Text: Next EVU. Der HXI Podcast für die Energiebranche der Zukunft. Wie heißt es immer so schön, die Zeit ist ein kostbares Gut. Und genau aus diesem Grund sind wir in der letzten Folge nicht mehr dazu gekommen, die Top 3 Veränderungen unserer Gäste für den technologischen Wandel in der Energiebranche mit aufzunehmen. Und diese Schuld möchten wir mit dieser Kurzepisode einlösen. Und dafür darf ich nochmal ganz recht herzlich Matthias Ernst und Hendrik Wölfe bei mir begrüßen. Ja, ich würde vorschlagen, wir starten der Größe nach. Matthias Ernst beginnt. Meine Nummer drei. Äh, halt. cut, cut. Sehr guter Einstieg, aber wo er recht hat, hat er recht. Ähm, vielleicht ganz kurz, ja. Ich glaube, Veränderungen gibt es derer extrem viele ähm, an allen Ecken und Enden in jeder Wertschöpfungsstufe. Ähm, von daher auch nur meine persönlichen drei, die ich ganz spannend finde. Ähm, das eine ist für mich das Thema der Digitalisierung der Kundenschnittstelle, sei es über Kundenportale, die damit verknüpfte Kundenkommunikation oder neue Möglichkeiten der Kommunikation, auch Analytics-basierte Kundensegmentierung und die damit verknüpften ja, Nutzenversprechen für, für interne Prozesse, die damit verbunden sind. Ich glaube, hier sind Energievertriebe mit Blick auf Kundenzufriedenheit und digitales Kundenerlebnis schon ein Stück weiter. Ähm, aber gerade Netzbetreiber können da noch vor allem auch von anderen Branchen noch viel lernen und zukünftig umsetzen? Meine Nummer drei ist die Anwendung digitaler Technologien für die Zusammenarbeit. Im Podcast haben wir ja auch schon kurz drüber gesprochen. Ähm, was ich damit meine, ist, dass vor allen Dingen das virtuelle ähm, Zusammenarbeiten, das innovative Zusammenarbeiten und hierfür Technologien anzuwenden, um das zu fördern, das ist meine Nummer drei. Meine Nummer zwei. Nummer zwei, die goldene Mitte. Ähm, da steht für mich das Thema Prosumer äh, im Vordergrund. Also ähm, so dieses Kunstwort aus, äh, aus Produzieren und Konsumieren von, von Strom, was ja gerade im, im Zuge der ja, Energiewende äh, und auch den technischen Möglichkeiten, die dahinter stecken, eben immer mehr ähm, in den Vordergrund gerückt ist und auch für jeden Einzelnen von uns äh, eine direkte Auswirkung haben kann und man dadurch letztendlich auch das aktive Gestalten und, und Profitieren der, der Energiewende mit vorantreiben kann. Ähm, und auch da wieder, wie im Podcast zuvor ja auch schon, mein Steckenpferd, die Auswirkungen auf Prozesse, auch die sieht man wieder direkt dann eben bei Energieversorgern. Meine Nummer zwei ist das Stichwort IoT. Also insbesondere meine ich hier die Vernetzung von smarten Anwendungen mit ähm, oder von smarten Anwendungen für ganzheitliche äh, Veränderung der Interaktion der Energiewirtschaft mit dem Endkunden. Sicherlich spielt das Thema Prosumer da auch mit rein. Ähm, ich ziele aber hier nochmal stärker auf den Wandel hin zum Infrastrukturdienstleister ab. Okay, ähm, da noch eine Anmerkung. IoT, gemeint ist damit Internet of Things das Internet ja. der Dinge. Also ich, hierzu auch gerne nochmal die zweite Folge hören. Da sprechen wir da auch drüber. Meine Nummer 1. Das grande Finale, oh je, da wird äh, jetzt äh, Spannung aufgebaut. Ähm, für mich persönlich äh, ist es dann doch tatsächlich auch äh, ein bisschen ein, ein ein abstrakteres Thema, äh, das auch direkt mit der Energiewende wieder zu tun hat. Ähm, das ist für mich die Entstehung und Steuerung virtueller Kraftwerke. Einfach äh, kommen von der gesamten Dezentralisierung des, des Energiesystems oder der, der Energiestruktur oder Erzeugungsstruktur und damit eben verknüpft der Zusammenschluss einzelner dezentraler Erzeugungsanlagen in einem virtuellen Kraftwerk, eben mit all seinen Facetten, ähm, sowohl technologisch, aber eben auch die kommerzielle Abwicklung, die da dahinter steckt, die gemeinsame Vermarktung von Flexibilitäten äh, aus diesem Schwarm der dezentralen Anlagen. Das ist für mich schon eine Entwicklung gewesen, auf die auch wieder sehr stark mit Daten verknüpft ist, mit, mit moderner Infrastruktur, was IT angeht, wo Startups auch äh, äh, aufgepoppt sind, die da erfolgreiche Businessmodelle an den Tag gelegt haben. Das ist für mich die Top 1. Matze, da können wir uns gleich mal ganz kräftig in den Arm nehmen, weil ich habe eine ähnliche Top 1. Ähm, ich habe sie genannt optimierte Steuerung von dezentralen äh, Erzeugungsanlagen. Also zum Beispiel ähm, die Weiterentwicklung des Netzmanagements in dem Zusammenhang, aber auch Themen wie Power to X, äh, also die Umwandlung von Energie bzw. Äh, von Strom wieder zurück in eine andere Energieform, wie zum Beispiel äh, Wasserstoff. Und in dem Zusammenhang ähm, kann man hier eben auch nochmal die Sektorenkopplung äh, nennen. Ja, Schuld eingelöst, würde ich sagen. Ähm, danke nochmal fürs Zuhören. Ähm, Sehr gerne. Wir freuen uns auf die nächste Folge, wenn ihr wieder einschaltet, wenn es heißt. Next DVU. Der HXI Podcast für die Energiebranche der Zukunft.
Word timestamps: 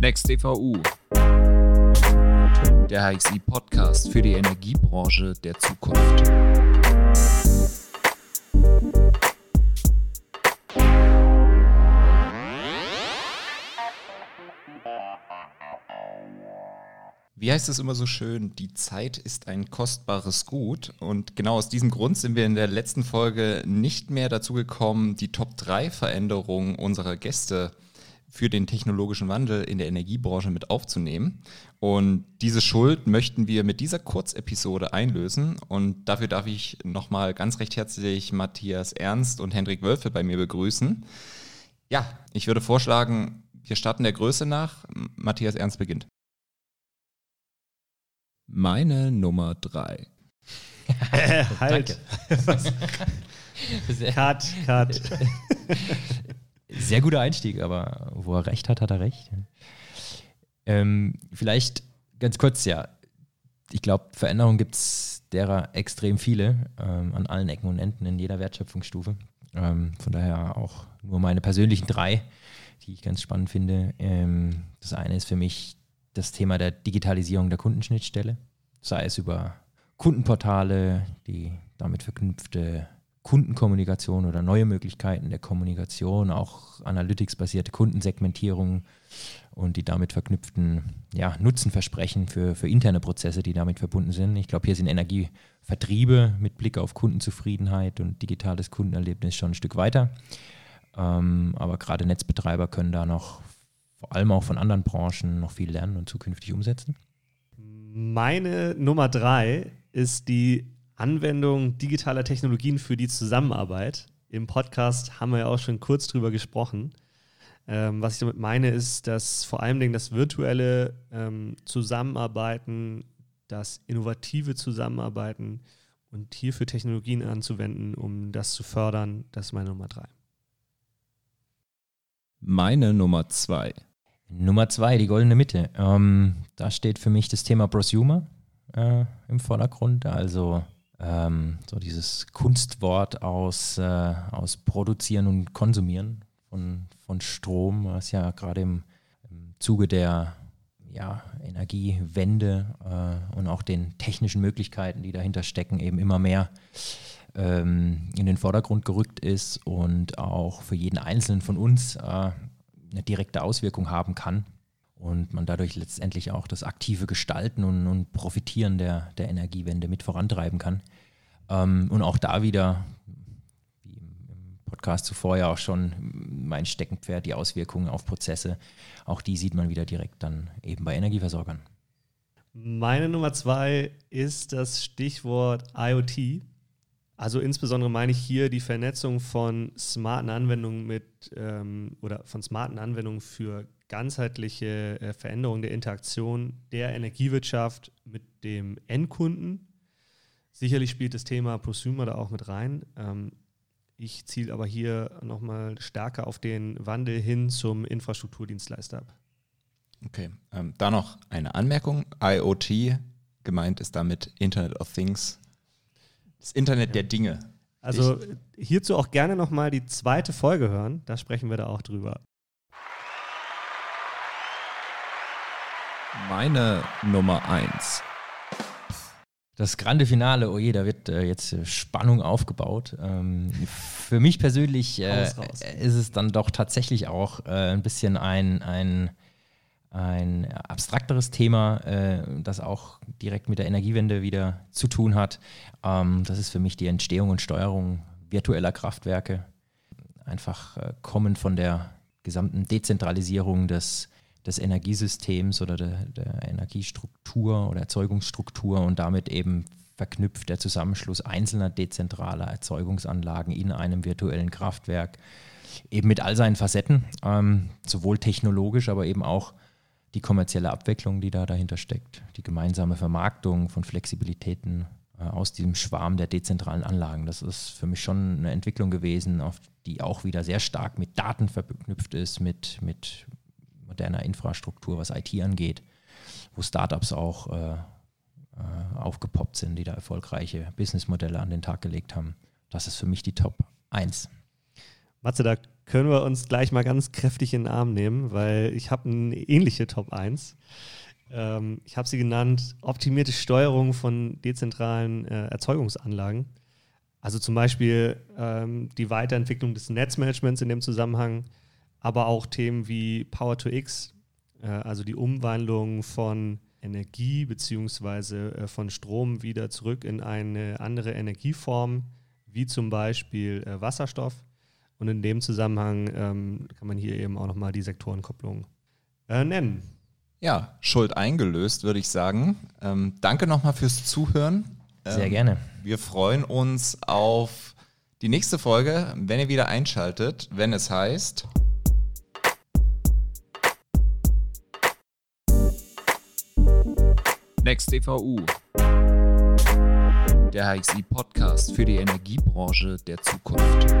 Next 0.00 0.28
EVU. 0.28 0.76
Der 2.90 3.10
HXI 3.10 3.38
Podcast 3.38 4.12
für 4.12 4.20
die 4.20 4.34
Energiebranche 4.34 5.32
der 5.42 5.58
Zukunft. 5.58 6.30
Wie 17.38 17.52
heißt 17.52 17.68
es 17.68 17.78
immer 17.78 17.94
so 17.94 18.06
schön, 18.06 18.54
die 18.56 18.74
Zeit 18.74 19.16
ist 19.18 19.48
ein 19.48 19.70
kostbares 19.70 20.44
Gut. 20.44 20.92
Und 21.00 21.36
genau 21.36 21.56
aus 21.56 21.68
diesem 21.68 21.90
Grund 21.90 22.18
sind 22.18 22.34
wir 22.36 22.44
in 22.44 22.54
der 22.54 22.66
letzten 22.66 23.02
Folge 23.02 23.62
nicht 23.64 24.10
mehr 24.10 24.28
dazu 24.28 24.52
gekommen, 24.52 25.16
die 25.16 25.32
Top 25.32 25.56
3 25.56 25.90
Veränderungen 25.90 26.74
unserer 26.74 27.16
Gäste 27.16 27.72
für 28.28 28.50
den 28.50 28.66
technologischen 28.66 29.28
Wandel 29.28 29.64
in 29.64 29.78
der 29.78 29.88
Energiebranche 29.88 30.50
mit 30.50 30.70
aufzunehmen. 30.70 31.42
Und 31.78 32.24
diese 32.42 32.60
Schuld 32.60 33.06
möchten 33.06 33.46
wir 33.46 33.64
mit 33.64 33.80
dieser 33.80 33.98
Kurzepisode 33.98 34.92
einlösen. 34.92 35.56
Und 35.68 36.04
dafür 36.06 36.28
darf 36.28 36.46
ich 36.46 36.78
nochmal 36.84 37.34
ganz 37.34 37.60
recht 37.60 37.76
herzlich 37.76 38.32
Matthias 38.32 38.92
Ernst 38.92 39.40
und 39.40 39.54
Hendrik 39.54 39.82
Wölfe 39.82 40.10
bei 40.10 40.22
mir 40.22 40.36
begrüßen. 40.36 41.04
Ja, 41.88 42.18
ich 42.32 42.46
würde 42.46 42.60
vorschlagen, 42.60 43.44
wir 43.52 43.76
starten 43.76 44.02
der 44.02 44.12
Größe 44.12 44.46
nach. 44.46 44.84
Matthias 45.14 45.54
Ernst 45.54 45.78
beginnt. 45.78 46.06
Meine 48.48 49.10
Nummer 49.10 49.54
drei. 49.54 50.06
Äh, 51.10 51.44
halt. 51.58 51.98
cut, 54.14 54.44
cut. 54.66 55.00
Sehr 56.86 57.00
guter 57.00 57.20
Einstieg, 57.20 57.60
aber 57.60 58.12
wo 58.14 58.34
er 58.34 58.46
recht 58.46 58.68
hat, 58.68 58.80
hat 58.80 58.90
er 58.90 59.00
recht. 59.00 59.30
Ähm, 60.66 61.14
vielleicht 61.32 61.82
ganz 62.18 62.38
kurz, 62.38 62.64
ja. 62.64 62.88
Ich 63.72 63.82
glaube, 63.82 64.06
Veränderungen 64.12 64.58
gibt 64.58 64.76
es 64.76 65.24
derer 65.32 65.74
extrem 65.74 66.18
viele 66.18 66.70
ähm, 66.78 67.14
an 67.14 67.26
allen 67.26 67.48
Ecken 67.48 67.68
und 67.68 67.78
Enden 67.78 68.06
in 68.06 68.18
jeder 68.18 68.38
Wertschöpfungsstufe. 68.38 69.16
Ähm, 69.54 69.94
von 69.98 70.12
daher 70.12 70.56
auch 70.56 70.86
nur 71.02 71.18
meine 71.18 71.40
persönlichen 71.40 71.86
drei, 71.86 72.22
die 72.82 72.92
ich 72.92 73.02
ganz 73.02 73.20
spannend 73.20 73.50
finde. 73.50 73.94
Ähm, 73.98 74.62
das 74.80 74.92
eine 74.92 75.16
ist 75.16 75.26
für 75.26 75.36
mich 75.36 75.76
das 76.14 76.32
Thema 76.32 76.58
der 76.58 76.70
Digitalisierung 76.70 77.50
der 77.50 77.58
Kundenschnittstelle, 77.58 78.36
sei 78.80 79.04
es 79.04 79.18
über 79.18 79.56
Kundenportale, 79.96 81.04
die 81.26 81.52
damit 81.78 82.02
verknüpfte 82.02 82.88
Kundenkommunikation 83.26 84.24
oder 84.24 84.40
neue 84.40 84.66
Möglichkeiten 84.66 85.30
der 85.30 85.40
Kommunikation, 85.40 86.30
auch 86.30 86.80
Analytics-basierte 86.84 87.72
Kundensegmentierung 87.72 88.84
und 89.50 89.76
die 89.76 89.84
damit 89.84 90.12
verknüpften 90.12 90.84
ja, 91.12 91.34
Nutzenversprechen 91.40 92.28
für, 92.28 92.54
für 92.54 92.68
interne 92.68 93.00
Prozesse, 93.00 93.42
die 93.42 93.52
damit 93.52 93.80
verbunden 93.80 94.12
sind. 94.12 94.36
Ich 94.36 94.46
glaube, 94.46 94.66
hier 94.66 94.76
sind 94.76 94.86
Energievertriebe 94.86 96.36
mit 96.38 96.56
Blick 96.56 96.78
auf 96.78 96.94
Kundenzufriedenheit 96.94 97.98
und 97.98 98.22
digitales 98.22 98.70
Kundenerlebnis 98.70 99.34
schon 99.34 99.50
ein 99.50 99.54
Stück 99.54 99.74
weiter. 99.74 100.10
Ähm, 100.96 101.56
aber 101.58 101.78
gerade 101.78 102.06
Netzbetreiber 102.06 102.68
können 102.68 102.92
da 102.92 103.06
noch 103.06 103.40
vor 103.98 104.14
allem 104.14 104.30
auch 104.30 104.44
von 104.44 104.56
anderen 104.56 104.84
Branchen 104.84 105.40
noch 105.40 105.50
viel 105.50 105.72
lernen 105.72 105.96
und 105.96 106.08
zukünftig 106.08 106.52
umsetzen? 106.52 106.94
Meine 107.92 108.76
Nummer 108.78 109.08
drei 109.08 109.72
ist 109.90 110.28
die 110.28 110.75
Anwendung 110.96 111.76
digitaler 111.78 112.24
Technologien 112.24 112.78
für 112.78 112.96
die 112.96 113.08
Zusammenarbeit. 113.08 114.06
Im 114.28 114.46
Podcast 114.46 115.20
haben 115.20 115.30
wir 115.30 115.40
ja 115.40 115.46
auch 115.46 115.58
schon 115.58 115.78
kurz 115.78 116.06
drüber 116.06 116.30
gesprochen. 116.30 116.94
Ähm, 117.68 118.00
was 118.00 118.14
ich 118.14 118.20
damit 118.20 118.38
meine, 118.38 118.70
ist, 118.70 119.06
dass 119.06 119.44
vor 119.44 119.62
allen 119.62 119.78
Dingen 119.78 119.92
das 119.92 120.12
virtuelle 120.12 120.94
ähm, 121.10 121.56
Zusammenarbeiten, 121.64 123.04
das 123.48 123.82
innovative 123.86 124.54
Zusammenarbeiten 124.54 125.60
und 126.10 126.34
hierfür 126.34 126.66
Technologien 126.66 127.22
anzuwenden, 127.22 127.94
um 127.94 128.32
das 128.32 128.52
zu 128.52 128.62
fördern, 128.62 129.24
das 129.32 129.46
ist 129.46 129.52
meine 129.52 129.68
Nummer 129.68 129.88
drei. 129.88 130.06
Meine 132.40 132.94
Nummer 132.94 133.28
zwei. 133.28 133.74
Nummer 134.28 134.68
zwei, 134.68 134.98
die 134.98 135.06
goldene 135.06 135.34
Mitte. 135.34 135.70
Ähm, 135.76 136.36
da 136.56 136.70
steht 136.70 136.98
für 136.98 137.10
mich 137.10 137.28
das 137.28 137.44
Thema 137.44 137.66
Prosumer 137.68 138.26
äh, 138.72 139.04
im 139.28 139.40
Vordergrund. 139.40 140.06
Also 140.06 140.64
ähm, 141.00 141.58
so 141.68 141.78
dieses 141.78 142.26
Kunstwort 142.32 143.22
aus, 143.22 143.78
äh, 143.78 144.14
aus 144.30 144.56
Produzieren 144.56 145.26
und 145.26 145.52
Konsumieren 145.52 146.24
von, 146.48 146.86
von 147.00 147.20
Strom, 147.20 147.84
was 147.84 148.12
ja 148.12 148.30
gerade 148.30 148.62
im, 148.62 148.82
im 149.28 149.54
Zuge 149.58 149.88
der 149.88 150.36
ja, 150.90 151.22
Energiewende 151.42 152.74
äh, 152.84 153.36
und 153.36 153.46
auch 153.46 153.62
den 153.62 153.98
technischen 153.98 154.40
Möglichkeiten, 154.40 155.02
die 155.02 155.12
dahinter 155.12 155.42
stecken, 155.42 155.78
eben 155.78 155.98
immer 155.98 156.18
mehr 156.18 156.50
ähm, 157.34 158.08
in 158.16 158.24
den 158.24 158.38
Vordergrund 158.38 158.84
gerückt 158.86 159.20
ist 159.20 159.66
und 159.66 160.18
auch 160.18 160.62
für 160.62 160.74
jeden 160.74 160.98
Einzelnen 160.98 161.42
von 161.42 161.58
uns 161.58 161.96
äh, 161.96 162.00
eine 162.00 163.02
direkte 163.06 163.42
Auswirkung 163.42 163.90
haben 163.90 164.14
kann 164.14 164.46
und 164.98 165.32
man 165.32 165.46
dadurch 165.46 165.76
letztendlich 165.76 166.30
auch 166.30 166.46
das 166.46 166.62
aktive 166.62 167.06
Gestalten 167.06 167.64
und, 167.64 167.86
und 167.86 168.12
Profitieren 168.12 168.78
der, 168.78 169.12
der 169.18 169.28
Energiewende 169.28 169.88
mit 169.88 170.02
vorantreiben 170.02 170.58
kann. 170.58 170.82
Ähm, 171.48 171.88
und 171.90 172.02
auch 172.02 172.18
da 172.18 172.42
wieder, 172.42 172.84
wie 173.84 173.96
im 173.96 174.58
Podcast 174.64 175.04
zuvor 175.04 175.36
ja 175.36 175.48
auch 175.48 175.58
schon, 175.58 175.92
mein 176.00 176.66
Steckenpferd, 176.66 177.26
die 177.26 177.34
Auswirkungen 177.34 177.88
auf 177.88 178.04
Prozesse, 178.06 178.58
auch 179.04 179.20
die 179.20 179.36
sieht 179.36 179.54
man 179.54 179.68
wieder 179.68 179.84
direkt 179.84 180.22
dann 180.22 180.50
eben 180.62 180.84
bei 180.84 180.96
Energieversorgern. 180.96 181.60
Meine 182.52 183.10
Nummer 183.10 183.34
zwei 183.34 183.90
ist 184.08 184.54
das 184.54 184.82
Stichwort 184.82 185.64
IoT. 185.76 186.42
Also 187.18 187.40
insbesondere 187.40 187.90
meine 187.90 188.12
ich 188.12 188.18
hier 188.18 188.48
die 188.48 188.60
Vernetzung 188.60 189.20
von 189.20 189.72
smarten 189.76 190.30
Anwendungen 190.30 190.86
mit 190.86 191.30
ähm, 191.36 191.96
oder 192.00 192.22
von 192.24 192.42
smarten 192.42 192.78
Anwendungen 192.78 193.20
für 193.20 193.66
ganzheitliche 193.88 195.00
äh, 195.00 195.12
Veränderung 195.12 195.62
der 195.62 195.70
Interaktion 195.70 196.54
der 196.72 196.94
Energiewirtschaft 196.94 197.92
mit 198.04 198.22
dem 198.44 198.78
Endkunden. 198.86 199.68
Sicherlich 200.52 200.90
spielt 200.90 201.14
das 201.14 201.24
Thema 201.24 201.58
Prosumer 201.58 202.06
da 202.06 202.14
auch 202.14 202.30
mit 202.30 202.48
rein. 202.48 202.84
Ähm, 202.96 203.32
ich 203.98 204.26
ziele 204.26 204.52
aber 204.52 204.66
hier 204.66 205.18
nochmal 205.22 205.80
stärker 205.80 206.26
auf 206.26 206.38
den 206.38 206.76
Wandel 206.84 207.20
hin 207.20 207.48
zum 207.50 207.84
Infrastrukturdienstleister 207.84 208.98
ab. 208.98 209.14
Okay, 210.04 210.30
ähm, 210.52 210.74
da 210.78 210.90
noch 210.90 211.18
eine 211.30 211.54
Anmerkung. 211.54 212.04
IoT, 212.22 212.98
gemeint 213.44 213.80
ist 213.80 213.96
damit 213.96 214.32
Internet 214.38 214.78
of 214.80 214.92
Things 214.92 215.38
das 216.46 216.52
Internet 216.52 216.90
ja. 216.90 216.92
der 216.94 217.02
Dinge. 217.02 217.38
Also 217.80 218.20
ich, 218.56 218.68
hierzu 218.68 218.96
auch 218.96 219.10
gerne 219.10 219.36
nochmal 219.36 219.70
die 219.70 219.84
zweite 219.84 220.32
Folge 220.32 220.68
hören. 220.68 221.02
Da 221.06 221.16
sprechen 221.16 221.50
wir 221.50 221.56
da 221.56 221.66
auch 221.66 221.82
drüber. 221.82 222.20
Meine 226.28 226.82
Nummer 227.02 227.48
1. 227.48 228.02
Das 229.56 229.76
grande 229.76 230.04
Finale, 230.04 230.50
oh 230.50 230.58
je, 230.58 230.72
da 230.72 230.84
wird 230.84 231.08
äh, 231.08 231.22
jetzt 231.22 231.52
äh, 231.52 231.64
Spannung 231.64 232.20
aufgebaut. 232.20 232.96
Ähm, 233.00 233.50
für 233.66 234.20
mich 234.20 234.38
persönlich 234.38 235.00
äh, 235.00 235.24
ist 235.80 235.94
es 235.94 236.10
dann 236.10 236.30
doch 236.30 236.50
tatsächlich 236.50 237.08
auch 237.08 237.46
äh, 237.46 237.72
ein 237.72 237.82
bisschen 237.82 238.16
ein, 238.16 238.62
ein 238.62 239.10
ein 239.96 240.52
abstrakteres 240.52 241.30
Thema, 241.30 241.78
äh, 241.78 242.22
das 242.42 242.60
auch 242.60 243.00
direkt 243.22 243.48
mit 243.48 243.58
der 243.58 243.66
Energiewende 243.66 244.20
wieder 244.20 244.60
zu 244.70 244.88
tun 244.88 245.14
hat. 245.14 245.40
Ähm, 245.82 246.22
das 246.26 246.38
ist 246.38 246.50
für 246.50 246.58
mich 246.58 246.76
die 246.76 246.86
Entstehung 246.86 247.30
und 247.30 247.40
Steuerung 247.40 248.02
virtueller 248.28 248.72
Kraftwerke. 248.72 249.46
Einfach 250.26 250.76
äh, 250.76 250.92
kommen 251.00 251.34
von 251.34 251.56
der 251.56 251.90
gesamten 252.24 252.66
Dezentralisierung 252.68 253.68
des, 253.68 254.08
des 254.46 254.58
Energiesystems 254.58 255.60
oder 255.60 255.76
der, 255.76 256.06
der 256.06 256.48
Energiestruktur 256.48 257.68
oder 257.68 257.80
Erzeugungsstruktur 257.80 258.80
und 258.80 258.98
damit 258.98 259.28
eben 259.28 259.64
verknüpft 259.96 260.48
der 260.48 260.58
Zusammenschluss 260.58 261.20
einzelner 261.22 261.70
dezentraler 261.70 262.46
Erzeugungsanlagen 262.46 263.52
in 263.52 263.72
einem 263.72 264.04
virtuellen 264.04 264.50
Kraftwerk, 264.50 265.18
eben 265.90 266.08
mit 266.08 266.20
all 266.20 266.36
seinen 266.36 266.56
Facetten, 266.56 267.04
ähm, 267.24 267.70
sowohl 267.86 268.18
technologisch, 268.18 268.88
aber 268.88 269.06
eben 269.06 269.22
auch 269.22 269.54
die 270.14 270.20
kommerzielle 270.20 270.70
Abwicklung, 270.70 271.20
die 271.20 271.30
da 271.30 271.44
dahinter 271.44 271.76
steckt, 271.76 272.22
die 272.36 272.42
gemeinsame 272.42 272.96
Vermarktung 272.96 273.68
von 273.68 273.84
Flexibilitäten 273.84 274.86
äh, 275.18 275.24
aus 275.24 275.52
diesem 275.52 275.74
Schwarm 275.74 276.16
der 276.16 276.26
dezentralen 276.26 276.84
Anlagen. 276.84 277.26
Das 277.26 277.42
ist 277.42 277.70
für 277.70 277.86
mich 277.86 278.02
schon 278.02 278.38
eine 278.38 278.50
Entwicklung 278.50 278.90
gewesen, 278.90 279.40
auf 279.40 279.60
die 279.86 280.00
auch 280.00 280.24
wieder 280.24 280.44
sehr 280.44 280.60
stark 280.60 280.98
mit 280.98 281.18
Daten 281.18 281.48
verknüpft 281.48 282.14
ist, 282.14 282.40
mit, 282.40 282.78
mit 282.82 283.26
moderner 283.86 284.22
Infrastruktur, 284.24 284.98
was 284.98 285.10
IT 285.10 285.32
angeht, 285.40 285.82
wo 286.54 286.62
Startups 286.62 287.12
auch 287.12 287.52
äh, 287.52 287.76
äh, 288.56 288.96
aufgepoppt 288.96 289.56
sind, 289.56 289.76
die 289.76 289.84
da 289.84 289.92
erfolgreiche 289.92 290.72
Businessmodelle 290.76 291.38
an 291.38 291.50
den 291.50 291.62
Tag 291.62 291.82
gelegt 291.82 292.16
haben. 292.16 292.36
Das 292.70 292.86
ist 292.86 292.96
für 292.96 293.06
mich 293.06 293.22
die 293.22 293.34
Top 293.34 293.58
1. 293.90 294.28
Matze, 295.22 295.42
da 295.42 295.56
können 295.84 296.08
wir 296.08 296.22
uns 296.22 296.48
gleich 296.48 296.72
mal 296.72 296.84
ganz 296.84 297.12
kräftig 297.12 297.54
in 297.54 297.64
den 297.64 297.72
Arm 297.72 297.92
nehmen, 297.92 298.32
weil 298.32 298.72
ich 298.74 298.90
habe 298.90 299.08
eine 299.08 299.36
ähnliche 299.36 299.86
Top 299.86 300.12
1. 300.12 300.56
Ähm, 301.30 301.80
ich 301.84 301.96
habe 301.96 302.08
sie 302.08 302.18
genannt 302.18 302.76
optimierte 302.82 303.32
Steuerung 303.32 303.92
von 303.92 304.40
dezentralen 304.42 305.26
äh, 305.26 305.48
Erzeugungsanlagen. 305.48 306.46
Also 307.20 307.38
zum 307.38 307.54
Beispiel 307.54 308.20
ähm, 308.38 308.88
die 308.96 309.10
Weiterentwicklung 309.10 309.74
des 309.74 309.90
Netzmanagements 309.90 310.62
in 310.62 310.68
dem 310.68 310.80
Zusammenhang, 310.80 311.44
aber 312.00 312.26
auch 312.26 312.46
Themen 312.46 312.88
wie 312.88 313.24
Power 313.24 313.56
to 313.56 313.68
X, 313.68 314.14
äh, 314.62 314.68
also 314.68 315.04
die 315.04 315.14
Umwandlung 315.14 316.02
von 316.02 316.60
Energie 316.82 317.44
bzw. 317.44 318.48
Äh, 318.48 318.66
von 318.66 318.90
Strom 318.90 319.42
wieder 319.42 319.70
zurück 319.70 320.04
in 320.04 320.20
eine 320.20 320.80
andere 320.80 321.12
Energieform, 321.12 322.04
wie 322.46 322.66
zum 322.66 322.90
Beispiel 322.90 323.62
äh, 323.66 323.80
Wasserstoff. 323.80 324.34
Und 324.98 325.08
in 325.08 325.20
dem 325.20 325.42
Zusammenhang 325.42 326.10
ähm, 326.14 326.68
kann 326.78 326.88
man 326.88 326.96
hier 326.96 327.18
eben 327.18 327.36
auch 327.36 327.46
nochmal 327.46 327.72
die 327.72 327.82
Sektorenkopplung 327.82 328.66
äh, 329.28 329.44
nennen. 329.44 329.82
Ja, 330.40 330.76
Schuld 330.80 331.16
eingelöst, 331.16 331.84
würde 331.84 331.98
ich 331.98 332.08
sagen. 332.08 332.56
Ähm, 332.80 333.14
danke 333.20 333.46
nochmal 333.46 333.72
fürs 333.72 334.04
Zuhören. 334.04 334.64
Ähm, 335.04 335.12
Sehr 335.12 335.30
gerne. 335.30 335.56
Wir 335.82 335.98
freuen 335.98 336.44
uns 336.44 336.98
auf 337.02 337.74
die 338.22 338.28
nächste 338.28 338.58
Folge, 338.58 339.12
wenn 339.16 339.40
ihr 339.40 339.48
wieder 339.48 339.68
einschaltet, 339.68 340.48
wenn 340.50 340.72
es 340.72 340.90
heißt. 340.90 341.46
Next 347.66 347.92
DVU. 347.92 348.36
Der 350.52 350.72
HXI 350.72 351.02
Podcast 351.02 351.74
für 351.74 351.84
die 351.84 351.96
Energiebranche 351.96 352.96
der 353.04 353.20
Zukunft. 353.20 353.92